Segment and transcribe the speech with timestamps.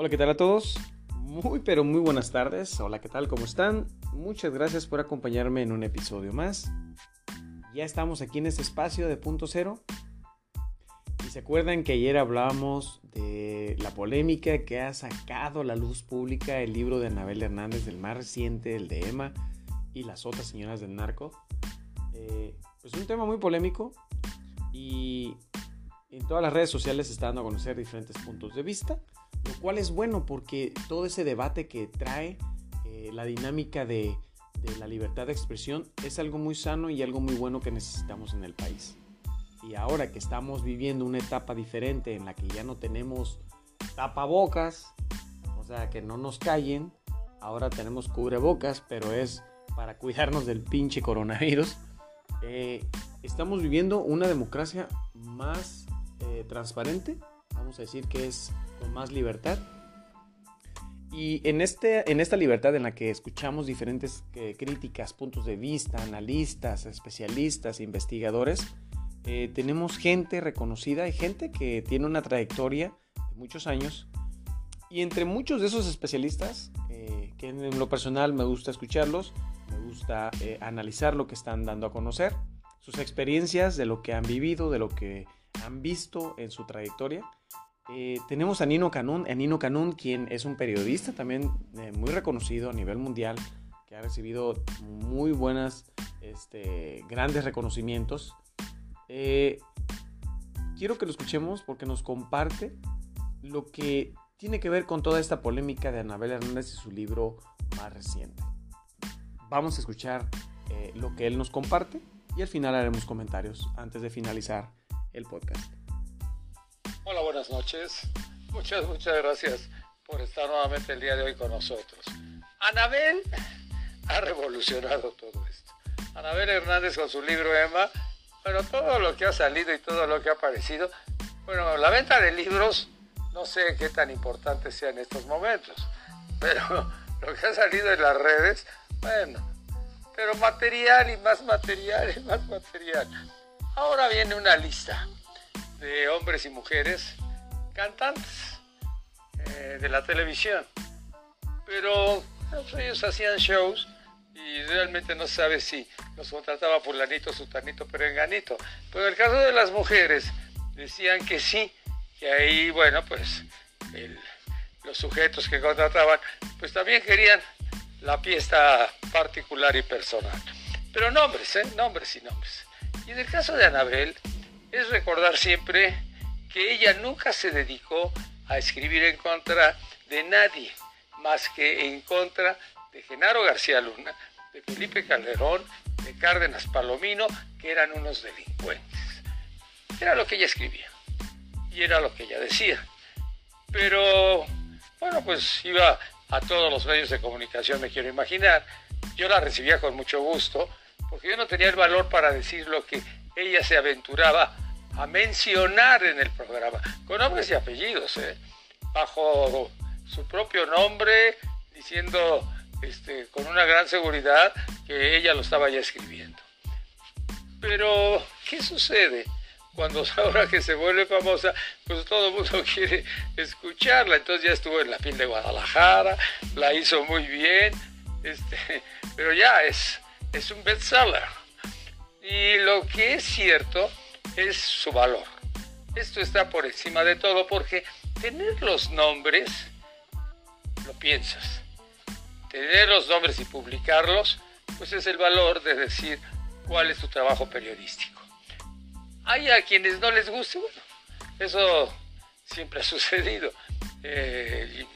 [0.00, 0.78] Hola, ¿qué tal a todos?
[1.22, 2.78] Muy, pero muy buenas tardes.
[2.78, 3.26] Hola, ¿qué tal?
[3.26, 3.88] ¿Cómo están?
[4.12, 6.70] Muchas gracias por acompañarme en un episodio más.
[7.74, 9.82] Ya estamos aquí en este espacio de punto cero.
[11.26, 16.04] Y se acuerdan que ayer hablábamos de la polémica que ha sacado a la luz
[16.04, 19.32] pública el libro de Anabel Hernández, del más reciente, el de Emma
[19.94, 21.32] y las otras señoras del narco.
[22.12, 23.90] Eh, pues un tema muy polémico
[24.72, 25.34] y
[26.10, 28.98] en todas las redes sociales se está dando a conocer diferentes puntos de vista
[29.44, 32.38] lo cual es bueno porque todo ese debate que trae
[32.84, 34.16] eh, la dinámica de,
[34.78, 38.44] la libertad de expresión es algo muy sano y algo muy bueno que necesitamos en
[38.44, 38.96] el país.
[39.62, 43.38] Y ahora que estamos viviendo una etapa diferente en la que ya no tenemos
[43.94, 44.86] tapabocas,
[45.58, 46.92] o sea, que no nos callen,
[47.40, 49.42] ahora tenemos cubrebocas, pero es
[49.76, 51.76] para cuidarnos del pinche coronavirus.
[52.42, 52.84] Eh,
[53.22, 55.87] estamos viviendo una democracia más
[56.38, 57.18] eh, transparente,
[57.54, 59.58] vamos a decir que es con más libertad.
[61.10, 65.56] Y en, este, en esta libertad en la que escuchamos diferentes eh, críticas, puntos de
[65.56, 68.74] vista, analistas, especialistas, investigadores,
[69.24, 74.08] eh, tenemos gente reconocida y gente que tiene una trayectoria de muchos años.
[74.90, 76.70] Y entre muchos de esos especialistas,
[77.36, 79.34] que en lo personal me gusta escucharlos,
[79.70, 82.34] me gusta analizar lo que están dando a conocer,
[82.80, 85.26] sus experiencias, de lo que han vivido, de lo que
[85.64, 87.24] han visto en su trayectoria.
[87.94, 92.10] Eh, tenemos a Nino Canún, a Nino Canún, quien es un periodista también eh, muy
[92.10, 93.36] reconocido a nivel mundial,
[93.86, 95.90] que ha recibido muy buenas,
[96.20, 98.36] este, grandes reconocimientos.
[99.08, 99.58] Eh,
[100.76, 102.76] quiero que lo escuchemos porque nos comparte
[103.40, 107.38] lo que tiene que ver con toda esta polémica de Anabel Hernández y su libro
[107.76, 108.42] más reciente.
[109.48, 110.28] Vamos a escuchar
[110.94, 112.00] lo que él nos comparte
[112.36, 114.70] y al final haremos comentarios antes de finalizar
[115.12, 115.72] el podcast.
[117.04, 118.02] Hola, buenas noches.
[118.50, 119.68] Muchas, muchas gracias
[120.04, 122.04] por estar nuevamente el día de hoy con nosotros.
[122.60, 123.22] Anabel
[124.08, 125.72] ha revolucionado todo esto.
[126.14, 127.90] Anabel Hernández con su libro Emma,
[128.44, 130.90] bueno, todo lo que ha salido y todo lo que ha aparecido,
[131.44, 132.88] bueno, la venta de libros
[133.32, 135.76] no sé qué tan importante sea en estos momentos,
[136.40, 136.90] pero
[137.20, 138.66] lo que ha salido en las redes,
[139.00, 139.48] bueno,
[140.16, 143.08] pero material y más material y más material.
[143.78, 145.06] Ahora viene una lista
[145.78, 147.14] de hombres y mujeres
[147.72, 148.58] cantantes
[149.46, 150.66] eh, de la televisión.
[151.64, 152.24] Pero
[152.76, 153.86] ellos hacían shows
[154.34, 158.56] y realmente no sabe si los contrataba fulanito, sutanito, perenganito.
[158.90, 160.26] Pero en el caso de las mujeres
[160.74, 161.72] decían que sí,
[162.20, 163.44] y ahí, bueno, pues
[164.82, 166.18] los sujetos que contrataban,
[166.58, 167.40] pues también querían
[168.00, 170.42] la fiesta particular y personal.
[170.92, 171.62] Pero nombres, ¿eh?
[171.76, 172.67] Nombres y nombres.
[173.08, 174.14] Y en el caso de Anabel,
[174.70, 175.98] es recordar siempre
[176.52, 178.12] que ella nunca se dedicó
[178.48, 179.78] a escribir en contra
[180.10, 180.70] de nadie,
[181.22, 182.58] más que en contra
[182.92, 184.14] de Genaro García Luna,
[184.52, 185.64] de Felipe Calderón,
[186.04, 187.26] de Cárdenas Palomino,
[187.58, 189.00] que eran unos delincuentes.
[189.98, 190.90] Era lo que ella escribía
[191.72, 192.84] y era lo que ella decía.
[193.72, 194.44] Pero,
[195.00, 195.98] bueno, pues iba
[196.28, 198.66] a todos los medios de comunicación, me quiero imaginar.
[199.16, 200.68] Yo la recibía con mucho gusto,
[201.10, 203.00] porque yo no tenía el valor para decir lo que
[203.36, 204.56] ella se aventuraba
[204.96, 208.36] a mencionar en el programa, con nombres y apellidos, ¿eh?
[208.92, 209.70] bajo
[210.06, 211.38] su propio nombre,
[211.72, 212.42] diciendo
[212.82, 214.52] este, con una gran seguridad
[214.86, 216.38] que ella lo estaba ya escribiendo.
[217.60, 219.24] Pero, ¿qué sucede?
[219.74, 221.54] Cuando ahora que se vuelve famosa,
[221.86, 223.04] pues todo el mundo quiere
[223.36, 224.16] escucharla.
[224.16, 226.16] Entonces ya estuvo en la fin de Guadalajara,
[226.54, 227.72] la hizo muy bien,
[228.22, 228.82] este,
[229.16, 230.00] pero ya es,
[230.32, 231.28] es un bestseller.
[232.22, 233.90] Y lo que es cierto
[234.36, 235.24] es su valor.
[235.94, 237.84] Esto está por encima de todo porque
[238.20, 239.50] tener los nombres,
[240.86, 241.60] lo piensas.
[242.50, 244.38] Tener los nombres y publicarlos,
[244.76, 246.18] pues es el valor de decir
[246.66, 248.20] cuál es tu trabajo periodístico.
[249.24, 250.80] Hay a quienes no les guste, bueno,
[251.38, 251.92] eso
[252.44, 253.52] siempre ha sucedido.
[254.02, 254.86] Eh,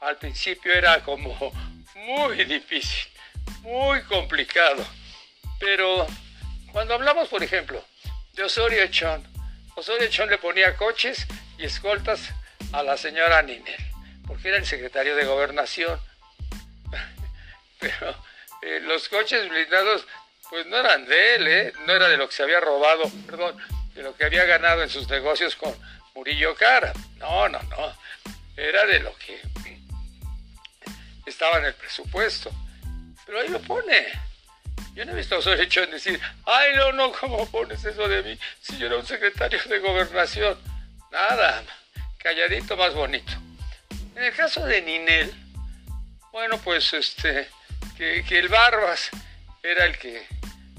[0.00, 1.52] al principio era como
[1.94, 3.11] muy difícil,
[3.60, 4.84] muy complicado,
[5.60, 6.06] pero
[6.72, 7.84] cuando hablamos, por ejemplo,
[8.32, 9.26] de Osorio Echón,
[9.74, 11.26] Osorio Echón le ponía coches
[11.58, 12.30] y escoltas
[12.72, 13.76] a la señora Ninel,
[14.26, 16.00] porque era el secretario de gobernación.
[17.78, 18.16] Pero
[18.62, 20.06] eh, los coches blindados,
[20.50, 21.72] pues no eran de él, ¿eh?
[21.86, 23.56] no era de lo que se había robado, perdón,
[23.94, 25.74] de lo que había ganado en sus negocios con
[26.14, 26.92] Murillo Cara.
[27.16, 27.98] No, no, no.
[28.56, 29.40] Era de lo que
[31.26, 32.52] estaba en el presupuesto.
[33.26, 34.06] Pero ahí lo pone.
[34.94, 38.22] Yo no he visto a hecho en decir, ay, no, no, ¿cómo pones eso de
[38.22, 40.58] mí si yo era un secretario de gobernación?
[41.10, 41.62] Nada,
[42.18, 43.32] calladito más bonito.
[44.14, 45.32] En el caso de Ninel,
[46.30, 47.48] bueno, pues este,
[47.96, 49.10] que, que el Barbas
[49.62, 50.26] era el que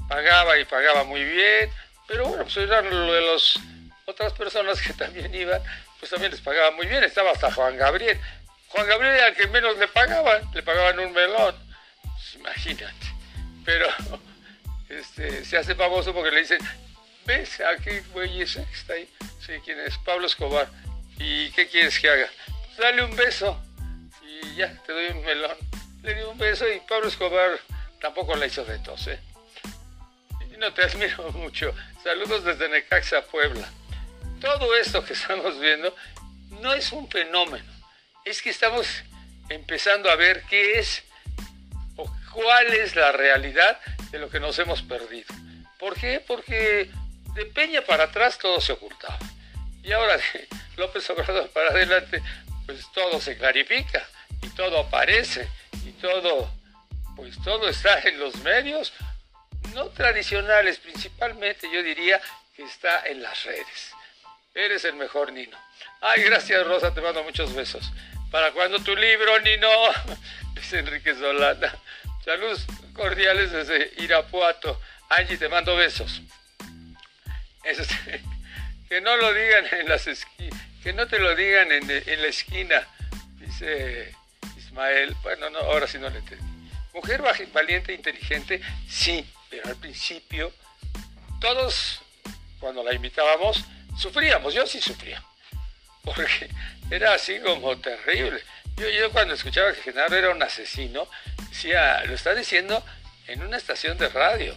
[0.08, 1.72] pagaba y pagaba muy bien,
[2.08, 3.60] pero bueno, pues eran lo de las
[4.06, 5.62] otras personas que también iban,
[6.00, 8.20] pues también les pagaba muy bien, estaba hasta Juan Gabriel.
[8.68, 11.56] Juan Gabriel era el que menos le pagaban, le pagaban un melón,
[12.34, 13.08] pues imagínate.
[13.66, 13.88] Pero
[14.90, 16.60] este, se hace famoso porque le dicen,
[17.26, 19.10] ves, aquí güey ese que está ahí,
[19.46, 19.98] sí, ¿quién es?
[20.00, 20.68] Pablo Escobar.
[21.18, 22.28] ¿Y qué quieres que haga?
[22.66, 23.62] Pues dale un beso
[24.22, 25.58] y ya, te doy un melón.
[26.02, 27.60] Le di un beso y Pablo Escobar
[28.02, 29.20] tampoco la hizo de tos, ¿eh?
[30.52, 31.74] Y no te admiro mucho.
[32.04, 33.70] Saludos desde Necaxa, Puebla.
[34.42, 35.96] Todo esto que estamos viendo
[36.62, 37.72] no es un fenómeno,
[38.26, 38.88] es que estamos
[39.50, 41.04] empezando a ver qué es
[42.34, 43.80] cuál es la realidad
[44.12, 45.28] de lo que nos hemos perdido.
[45.80, 46.24] ¿Por qué?
[46.26, 46.90] Porque
[47.34, 49.20] de Peña para atrás todo se ocultaba.
[49.84, 50.48] Y ahora de
[50.78, 52.22] López Obrador para adelante,
[52.66, 54.08] pues todo se clarifica
[54.42, 55.48] y todo aparece
[55.86, 56.50] y todo,
[57.16, 58.94] pues todo está en los medios,
[59.74, 62.22] no tradicionales principalmente, yo diría
[62.56, 63.92] que está en las redes.
[64.54, 65.58] Eres el mejor Nino.
[66.02, 67.92] Ay, gracias Rosa, te mando muchos besos.
[68.30, 69.70] ¿Para cuando tu libro, Nino?
[70.56, 71.74] Dice Enrique Solana.
[72.24, 74.80] Saludos cordiales desde Irapuato.
[75.10, 76.22] Angie, te mando besos.
[78.90, 82.28] Que no lo digan en las esquinas, que no te lo digan en, en, la
[82.28, 82.88] esquina,
[83.40, 84.14] dice
[84.56, 85.16] Ismael.
[85.24, 86.70] Bueno, no, ahora sí no le entendí.
[86.94, 90.54] Mujer valiente, inteligente, sí, pero al principio
[91.40, 92.02] todos,
[92.60, 93.66] cuando la invitábamos,
[93.98, 94.54] sufríamos.
[94.54, 95.24] Yo sí sufría,
[96.04, 96.52] porque
[96.92, 98.44] era así como terrible.
[98.78, 101.08] Yo, yo cuando escuchaba que Genaro era un asesino,
[101.50, 102.84] decía, lo está diciendo
[103.28, 104.56] en una estación de radio,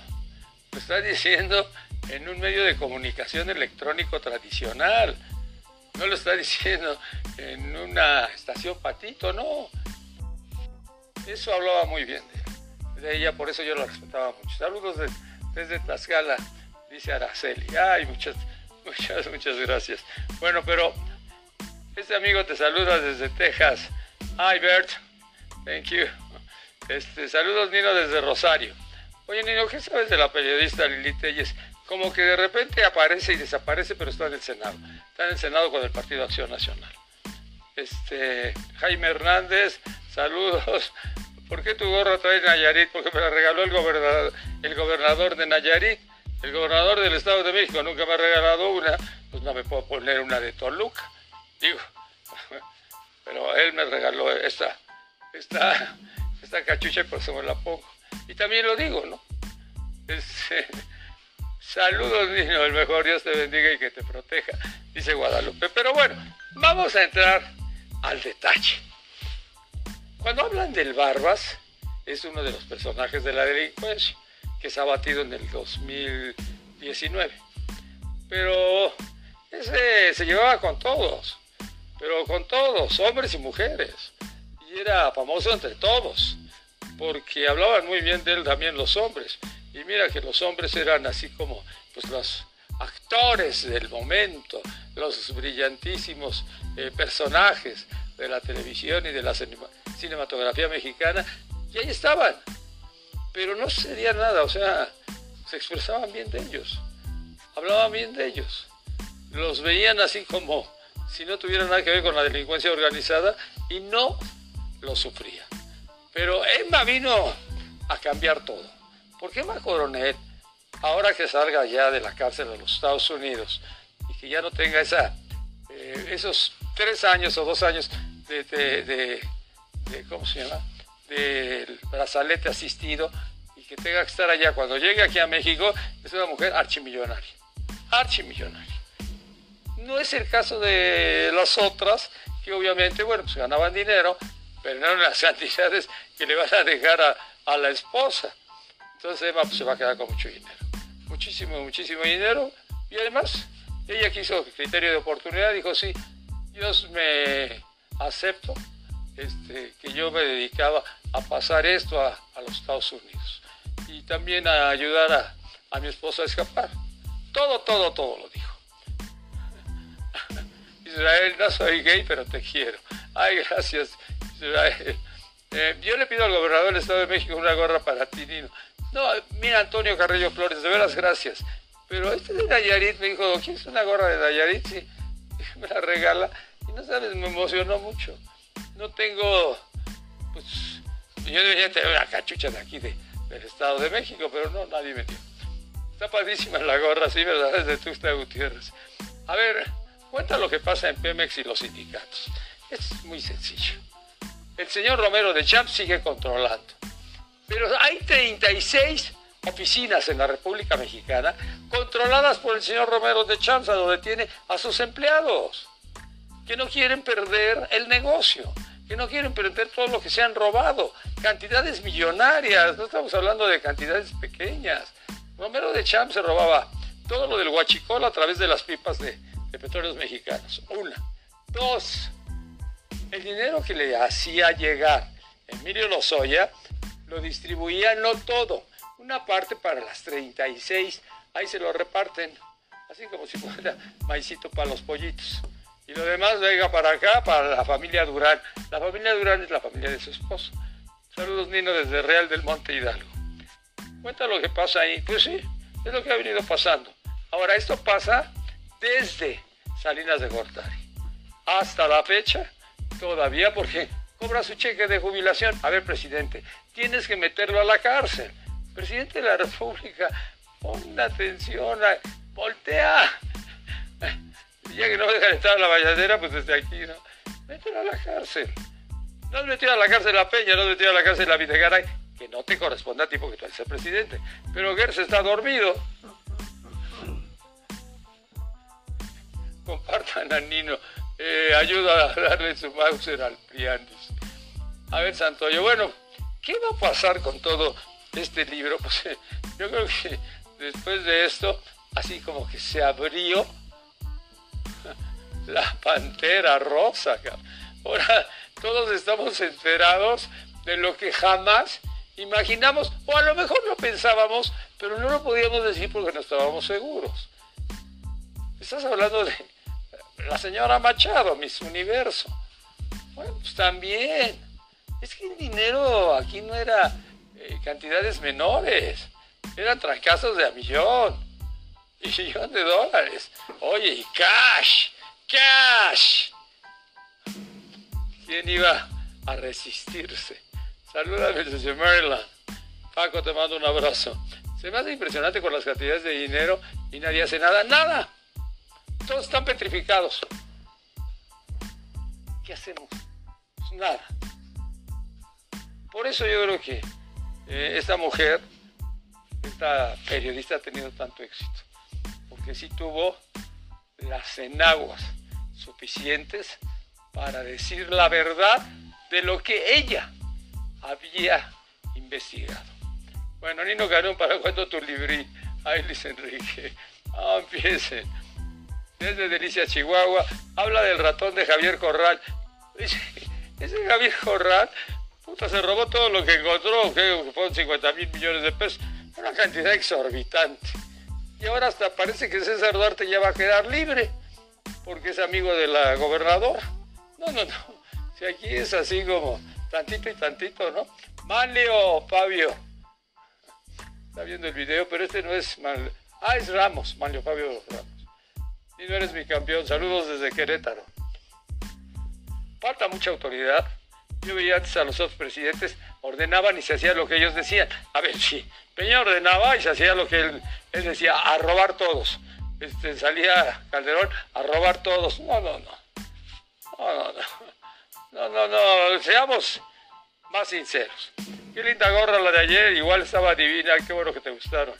[0.72, 1.70] lo está diciendo
[2.08, 5.16] en un medio de comunicación electrónico tradicional.
[5.98, 6.98] No lo está diciendo
[7.38, 9.68] en una estación patito, no.
[11.26, 12.22] Eso hablaba muy bien
[13.00, 14.56] de, ella, por eso yo la respetaba mucho.
[14.56, 14.96] Saludos
[15.54, 16.36] desde Tlaxcala,
[16.90, 17.66] dice Araceli.
[17.76, 18.36] Ay, muchas,
[18.84, 20.04] muchas, muchas gracias.
[20.40, 20.94] Bueno, pero
[21.96, 23.88] este amigo te saluda desde Texas.
[24.38, 24.90] Hi, Bert.
[25.64, 26.06] Thank you.
[26.88, 28.74] Este, saludos, Nino, desde Rosario.
[29.26, 31.54] Oye, Nino, ¿qué sabes de la periodista Lili Telles?
[31.86, 34.76] como que de repente aparece y desaparece, pero está en el Senado.
[35.10, 36.92] Está en el Senado con el Partido Acción Nacional.
[37.76, 39.80] Este, Jaime Hernández,
[40.12, 40.92] saludos.
[41.48, 42.90] ¿Por qué tu gorra trae Nayarit?
[42.90, 46.00] Porque me la regaló el gobernador, el gobernador de Nayarit.
[46.42, 48.96] El gobernador del Estado de México nunca me ha regalado una,
[49.30, 51.10] pues no me puedo poner una de Toluca.
[51.60, 51.78] Digo,
[53.26, 54.78] pero él me regaló esta,
[55.34, 55.96] esta,
[56.42, 57.84] esta cachucha y por eso me la pongo.
[58.28, 59.20] Y también lo digo, ¿no?
[61.60, 64.52] Saludos, niño, el mejor Dios te bendiga y que te proteja,
[64.94, 65.68] dice Guadalupe.
[65.70, 66.14] Pero bueno,
[66.54, 67.42] vamos a entrar
[68.02, 68.80] al detalle.
[70.18, 71.58] Cuando hablan del Barbas,
[72.06, 74.16] es uno de los personajes de la delincuencia
[74.60, 77.34] que se ha batido en el 2019.
[78.28, 78.94] Pero
[79.50, 81.36] ese se llevaba con todos,
[81.98, 83.94] pero con todos, hombres y mujeres.
[84.68, 86.36] Y era famoso entre todos,
[86.98, 89.38] porque hablaban muy bien de él también los hombres.
[89.72, 91.64] Y mira que los hombres eran así como
[91.94, 92.44] pues, los
[92.78, 94.60] actores del momento,
[94.94, 96.44] los brillantísimos
[96.76, 97.86] eh, personajes
[98.16, 101.24] de la televisión y de la cinematografía mexicana,
[101.72, 102.34] y ahí estaban.
[103.32, 104.88] Pero no sería nada, o sea,
[105.48, 106.78] se expresaban bien de ellos,
[107.54, 108.66] hablaban bien de ellos,
[109.32, 110.66] los veían así como
[111.10, 113.36] si no tuvieran nada que ver con la delincuencia organizada
[113.70, 114.18] y no
[114.80, 115.46] lo sufrían.
[116.12, 117.32] Pero Emma vino
[117.88, 118.64] a cambiar todo.
[119.18, 120.16] ¿Por qué Emma Coronel,
[120.82, 123.60] ahora que salga ya de la cárcel de los Estados Unidos
[124.10, 125.14] y que ya no tenga esa,
[125.70, 127.90] eh, esos tres años o dos años
[128.28, 129.20] de,
[130.08, 130.62] ¿cómo se llama?
[131.08, 133.10] Del brazalete asistido
[133.54, 135.72] y que tenga que estar allá cuando llegue aquí a México,
[136.04, 137.34] es una mujer archimillonaria.
[137.90, 138.75] Archimillonaria.
[139.86, 142.10] No es el caso de las otras,
[142.44, 144.18] que obviamente, bueno, pues ganaban dinero,
[144.62, 145.88] pero no eran las cantidades
[146.18, 147.16] que le van a dejar a,
[147.46, 148.34] a la esposa.
[148.96, 150.56] Entonces Emma pues, se va a quedar con mucho dinero.
[151.06, 152.50] Muchísimo, muchísimo dinero.
[152.90, 153.46] Y además,
[153.88, 155.92] ella quiso criterio de oportunidad, dijo, sí,
[156.52, 157.62] Dios me
[158.00, 158.54] acepto
[159.16, 163.42] este, que yo me dedicaba a pasar esto a, los Estados Unidos.
[163.88, 165.34] Y también a ayudar a,
[165.70, 166.68] a mi esposa a escapar.
[167.32, 168.55] Todo, todo, todo lo dijo.
[170.96, 172.78] Israel, no soy gay, pero te quiero.
[173.14, 173.90] Ay, gracias,
[174.36, 174.96] Israel.
[175.50, 178.48] Eh, yo le pido al gobernador del Estado de México una gorra para ti, Nino.
[178.92, 179.02] No,
[179.40, 181.44] mira Antonio Carrillo Flores, de veras gracias.
[181.88, 184.66] Pero este de Nayarit me dijo, es una gorra de Nayarit?
[184.66, 184.88] Sí,
[185.56, 186.30] me la regala.
[186.68, 188.18] Y no sabes, me emocionó mucho.
[188.76, 189.58] no tengo,
[190.32, 190.44] pues,
[191.24, 192.94] yo debería tener una cachucha de aquí, de,
[193.28, 195.16] del Estado de México, pero no, nadie me dio.
[195.92, 197.54] Está padrísima la gorra, sí, ¿verdad?
[197.56, 198.72] Es de Tuxtla Gutiérrez.
[199.26, 199.66] A ver,
[200.16, 202.28] cuenta lo que pasa en Pemex y los sindicatos.
[202.70, 203.74] Es muy sencillo.
[204.56, 206.72] El señor Romero de Champs sigue controlando.
[207.46, 209.12] Pero hay 36
[209.46, 211.34] oficinas en la República Mexicana
[211.68, 215.68] controladas por el señor Romero de Champs, donde tiene a sus empleados,
[216.46, 218.50] que no quieren perder el negocio,
[218.88, 220.94] que no quieren perder todo lo que se han robado.
[221.20, 224.94] Cantidades millonarias, no estamos hablando de cantidades pequeñas.
[225.36, 226.68] Romero de Champs se robaba
[227.06, 229.18] todo lo del huachicol a través de las pipas de,
[229.58, 230.62] petróleos mexicanos.
[230.70, 230.96] Una.
[231.48, 232.10] Dos.
[233.10, 235.08] El dinero que le hacía llegar
[235.48, 236.50] Emilio Lozoya
[237.06, 238.64] lo distribuía no todo,
[238.98, 241.02] una parte para las 36,
[241.34, 242.32] ahí se lo reparten,
[242.90, 243.76] así como si fuera
[244.08, 245.40] maicito para los pollitos.
[245.86, 248.40] Y lo demás venga para acá, para la familia Durán.
[248.70, 250.50] La familia Durán es la familia de su esposo.
[251.14, 253.08] Saludos Nino desde Real del Monte Hidalgo.
[254.02, 255.00] Cuenta lo que pasa ahí.
[255.02, 255.40] Pues sí,
[255.84, 256.92] es lo que ha venido pasando.
[257.30, 258.32] Ahora, esto pasa
[258.80, 259.40] desde
[259.86, 260.76] Salinas de Gortari
[261.46, 262.50] hasta la fecha,
[262.98, 265.56] todavía porque cobra su cheque de jubilación.
[265.62, 266.42] A ver, presidente,
[266.74, 268.32] tienes que meterlo a la cárcel.
[268.74, 270.08] Presidente de la República,
[270.58, 271.78] pon atención,
[272.34, 273.12] voltea.
[274.74, 276.94] Ya que no deja de estar en la valladera, pues desde aquí, ¿no?
[277.46, 278.52] Mételo a la cárcel.
[279.30, 281.36] No has metido a la cárcel a Peña, no has metido a la cárcel a
[281.36, 281.84] Videgaray,
[282.18, 284.18] que no te corresponde a ti porque tú eres el presidente.
[284.52, 285.76] Pero Gers está dormido.
[289.66, 290.78] Compartan a Nino.
[291.18, 294.08] Eh, ayuda a darle su Mauser al Priandis.
[294.92, 295.90] A ver, Santoyo, bueno,
[296.40, 297.74] ¿qué va a pasar con todo
[298.14, 298.78] este libro?
[298.86, 299.02] Pues
[299.58, 300.18] yo creo que
[300.58, 301.60] después de esto,
[301.94, 303.46] así como que se abrió
[305.46, 307.18] la pantera rosa.
[307.84, 308.28] Ahora
[308.60, 310.28] todos estamos enterados
[310.64, 311.80] de lo que jamás
[312.16, 316.66] imaginamos, o a lo mejor lo pensábamos, pero no lo podíamos decir porque no estábamos
[316.66, 317.28] seguros.
[318.60, 319.34] Estás hablando de
[320.26, 322.28] la señora Machado, Miss Universo.
[323.14, 324.44] Bueno, pues también.
[325.00, 326.92] Es que el dinero aquí no era
[327.36, 329.08] eh, cantidades menores,
[329.56, 331.14] eran trancazos de a millón,
[332.00, 333.30] y millón de dólares.
[333.60, 334.88] Oye, y cash,
[335.28, 336.30] cash.
[338.26, 338.88] ¿Quién iba
[339.26, 340.42] a resistirse?
[340.92, 342.26] Salúdame desde Maryland.
[342.94, 344.16] Paco, te mando un abrazo.
[344.60, 347.62] Se me hace impresionante con las cantidades de dinero y nadie hace nada.
[347.64, 348.08] ¡Nada!
[349.06, 350.20] Todos están petrificados.
[352.44, 352.88] ¿Qué hacemos?
[353.72, 354.04] Nada.
[355.92, 356.80] Por eso yo creo que
[357.46, 358.40] eh, esta mujer,
[359.42, 361.50] esta periodista ha tenido tanto éxito.
[362.28, 363.16] Porque sí tuvo
[363.98, 365.02] las enaguas
[365.54, 366.58] suficientes
[367.12, 368.58] para decir la verdad
[369.10, 370.12] de lo que ella
[370.82, 371.50] había
[371.94, 372.64] investigado.
[373.38, 375.26] Bueno, Nino Carón, ¿para cuándo tu librí?
[375.64, 376.74] Ay, Luis Enrique.
[377.18, 378.06] Ah, empiecen.
[378.98, 380.24] Desde Delicia, Chihuahua,
[380.56, 382.20] habla del ratón de Javier Corral.
[382.78, 382.98] Ese,
[383.86, 384.70] Javier Corral,
[385.24, 388.80] puta, se robó todo lo que encontró, que fueron 50 mil millones de pesos.
[389.16, 390.66] Una cantidad exorbitante.
[391.40, 394.10] Y ahora hasta parece que César Duarte ya va a quedar libre,
[394.84, 396.62] porque es amigo de la gobernadora.
[397.18, 397.82] No, no, no.
[398.18, 400.86] Si aquí es así como tantito y tantito, ¿no?
[401.24, 402.54] Manlio Fabio.
[404.08, 405.92] Está viendo el video, pero este no es Mal...
[406.22, 407.95] Ah, es Ramos, Manlio Fabio Ramos.
[408.78, 409.66] Y no eres mi campeón.
[409.66, 410.84] Saludos desde Querétaro.
[412.60, 413.66] Falta mucha autoridad.
[414.22, 417.68] Yo veía antes a los otros presidentes, ordenaban y se hacía lo que ellos decían.
[417.92, 420.42] A ver, sí, Peña ordenaba y se hacía lo que él,
[420.72, 422.18] decía, a robar todos.
[422.60, 425.20] Este, salía Calderón a robar todos.
[425.20, 425.70] No, no, no.
[426.78, 427.20] No, no, no.
[428.12, 429.02] No, no, no.
[429.02, 429.60] Seamos
[430.30, 431.12] más sinceros.
[431.54, 434.74] Qué linda gorra la de ayer, igual estaba divina, qué bueno que te gustaron.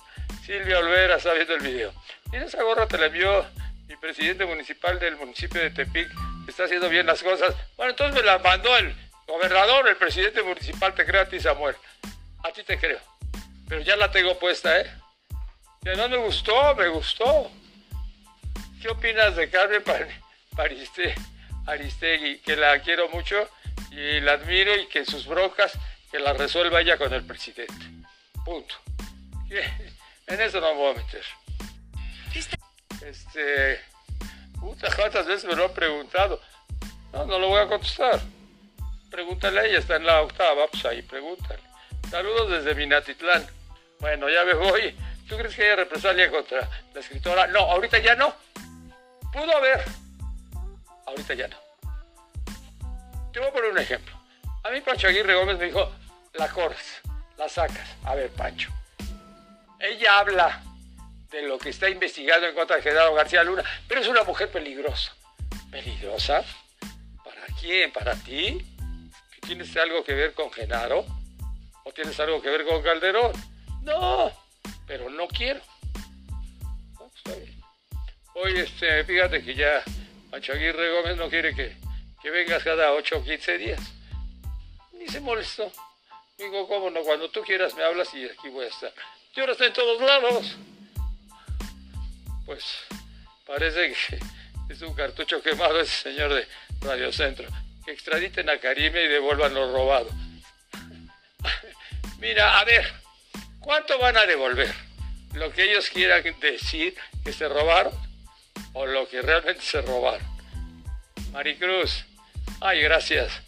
[0.45, 1.95] Silvia Olvera está viendo el video.
[2.33, 3.47] Y esa gorra te la envió
[3.87, 6.09] mi presidente municipal del municipio de Tepic,
[6.49, 7.55] está haciendo bien las cosas.
[7.77, 8.95] Bueno, entonces me la mandó el
[9.27, 11.77] gobernador, el presidente municipal, te creo a ti, Samuel.
[12.43, 13.01] A ti te creo.
[13.69, 14.91] Pero ya la tengo puesta, ¿eh?
[15.83, 17.51] Que no me gustó, me gustó.
[18.81, 19.83] ¿Qué opinas de Carmen
[20.55, 21.15] Pariste,
[21.67, 22.39] Aristegui?
[22.39, 23.49] Que la quiero mucho
[23.91, 25.73] y la admiro y que sus broncas
[26.11, 27.75] que las resuelva ella con el presidente.
[28.45, 28.75] Punto.
[30.29, 31.25] En eso no me voy a meter.
[33.07, 33.81] Este.
[34.59, 36.41] Puta, ¿cuántas veces me lo han preguntado?
[37.13, 38.21] No, no lo voy a contestar.
[39.11, 41.61] Pregúntale a ella, está en la octava, pues ahí pregúntale.
[42.11, 43.47] Saludos desde Minatitlán.
[44.01, 44.97] Bueno, ya me voy.
[45.29, 47.47] ¿Tú crees que haya represalia contra la escritora?
[47.47, 48.35] No, ahorita ya no.
[49.33, 49.85] Pudo haber.
[51.07, 51.57] Ahorita ya no.
[53.33, 54.17] Te voy a poner un ejemplo.
[54.65, 55.93] A mí Pancho Aguirre Gómez me dijo,
[56.35, 57.03] la corres,
[57.39, 57.89] la sacas.
[58.05, 58.71] A ver, Pancho.
[59.79, 60.66] Ella habla
[61.37, 64.51] de lo que está investigando en contra de Gerardo García Luna, pero es una mujer
[64.51, 65.15] peligrosa.
[65.71, 66.43] ¿Peligrosa?
[67.23, 67.93] ¿Para quién?
[67.93, 68.65] ¿Para ti?
[69.33, 71.05] ¿Que tienes algo que ver con Genaro?
[71.85, 73.33] ¿O tienes algo que ver con Calderón?
[73.83, 74.33] No,
[74.87, 75.61] pero no quiero.
[78.35, 79.83] Hoy, este, fíjate que ya
[80.31, 81.77] Pancho Aguirre Gómez no quiere que,
[82.23, 83.81] que vengas cada 8 o 15 días.
[84.93, 85.71] Ni se molestó.
[86.39, 87.03] Digo, ¿cómo no?
[87.03, 88.93] Cuando tú quieras me hablas y aquí voy a estar.
[89.35, 90.57] Yo ahora estoy en todos lados.
[92.47, 92.65] Pues
[93.45, 94.19] parece que
[94.73, 96.47] es un cartucho quemado ese señor de
[96.81, 97.49] Radio Centro.
[97.85, 100.09] Que extraditen a Karime y devuelvan lo robado.
[102.19, 102.87] Mira, a ver,
[103.61, 104.73] ¿cuánto van a devolver?
[105.35, 107.93] ¿Lo que ellos quieran decir que se robaron
[108.73, 110.27] o lo que realmente se robaron?
[111.31, 112.05] Maricruz,
[112.61, 113.43] ay, gracias.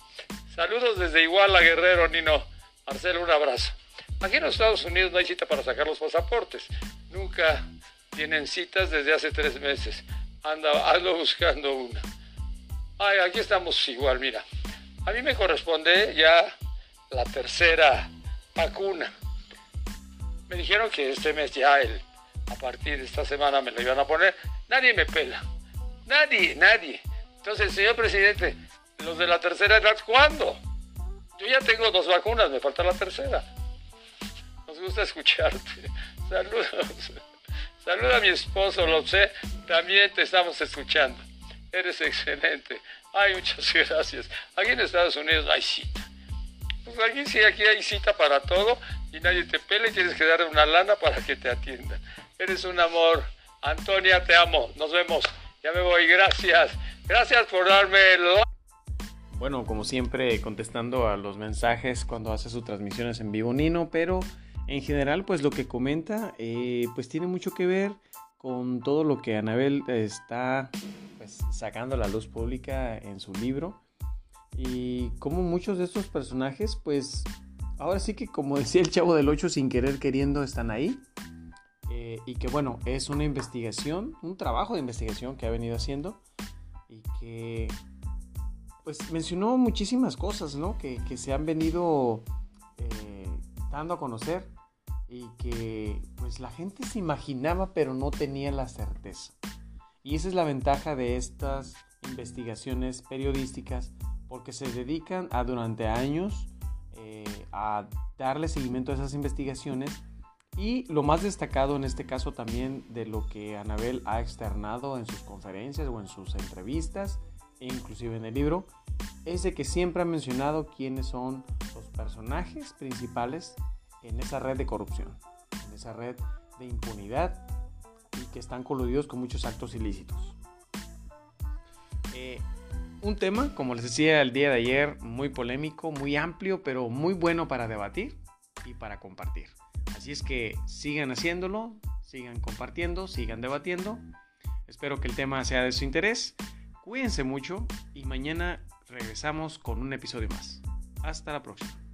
[0.54, 2.44] Saludos desde Iguala, Guerrero, Nino.
[2.86, 3.72] Marcelo, un abrazo.
[4.20, 6.64] Aquí en los Estados Unidos no hay cita para sacar los pasaportes.
[7.10, 7.64] Nunca
[8.18, 10.02] tienen citas desde hace tres meses.
[10.42, 12.02] Anda, ando buscando una.
[12.98, 14.44] Ay, aquí estamos igual, mira.
[15.06, 16.52] A mí me corresponde ya
[17.10, 18.10] la tercera
[18.56, 19.08] vacuna.
[20.48, 22.02] Me dijeron que este mes ya, el,
[22.50, 24.34] a partir de esta semana me lo iban a poner.
[24.66, 25.40] Nadie me pela.
[26.06, 27.00] Nadie, nadie.
[27.36, 28.56] Entonces, señor presidente,
[29.04, 30.58] los de la tercera edad, ¿cuándo?
[31.38, 33.44] Yo ya tengo dos vacunas, me falta la tercera.
[34.66, 35.88] Nos gusta escucharte.
[36.28, 37.12] Saludos.
[37.88, 39.30] Saluda a mi esposo, lo sé.
[39.66, 41.16] También te estamos escuchando.
[41.72, 42.82] Eres excelente.
[43.14, 44.28] Ay, muchas gracias.
[44.56, 46.06] Aquí en Estados Unidos hay cita.
[46.84, 48.76] Pues aquí sí, aquí hay cita para todo
[49.10, 51.98] y nadie te pele y tienes que darle una lana para que te atienda.
[52.38, 53.24] Eres un amor.
[53.62, 54.70] Antonia, te amo.
[54.76, 55.24] Nos vemos.
[55.62, 56.06] Ya me voy.
[56.08, 56.72] Gracias.
[57.06, 58.20] Gracias por darme el...
[59.38, 64.20] Bueno, como siempre, contestando a los mensajes cuando hace sus transmisiones en vivo Nino, pero
[64.68, 67.92] en general, pues lo que comenta, eh, pues tiene mucho que ver
[68.36, 70.70] con todo lo que Anabel está
[71.16, 73.80] pues, sacando a la luz pública en su libro
[74.56, 77.24] y como muchos de estos personajes, pues
[77.78, 80.98] ahora sí que como decía el chavo del 8, sin querer queriendo están ahí.
[81.90, 86.20] Eh, y que bueno, es una investigación, un trabajo de investigación que ha venido haciendo
[86.88, 87.68] y que
[88.84, 90.76] pues mencionó muchísimas cosas, ¿no?
[90.76, 92.22] Que, se han venido
[92.76, 93.28] eh,
[93.70, 94.57] dando a conocer
[95.08, 99.32] y que pues la gente se imaginaba pero no tenía la certeza.
[100.02, 101.74] Y esa es la ventaja de estas
[102.08, 103.92] investigaciones periodísticas
[104.28, 106.48] porque se dedican a durante años
[106.96, 109.90] eh, a darle seguimiento a esas investigaciones
[110.56, 115.06] y lo más destacado en este caso también de lo que Anabel ha externado en
[115.06, 117.20] sus conferencias o en sus entrevistas
[117.60, 118.66] inclusive en el libro,
[119.24, 121.44] es de que siempre ha mencionado quiénes son
[121.74, 123.54] los personajes principales
[124.02, 125.16] en esa red de corrupción,
[125.66, 126.16] en esa red
[126.58, 127.46] de impunidad
[128.20, 130.34] y que están coludidos con muchos actos ilícitos.
[132.14, 132.40] Eh,
[133.00, 137.14] un tema, como les decía el día de ayer, muy polémico, muy amplio, pero muy
[137.14, 138.18] bueno para debatir
[138.64, 139.48] y para compartir.
[139.96, 143.98] Así es que sigan haciéndolo, sigan compartiendo, sigan debatiendo.
[144.66, 146.34] Espero que el tema sea de su interés.
[146.82, 150.60] Cuídense mucho y mañana regresamos con un episodio más.
[151.02, 151.87] Hasta la próxima.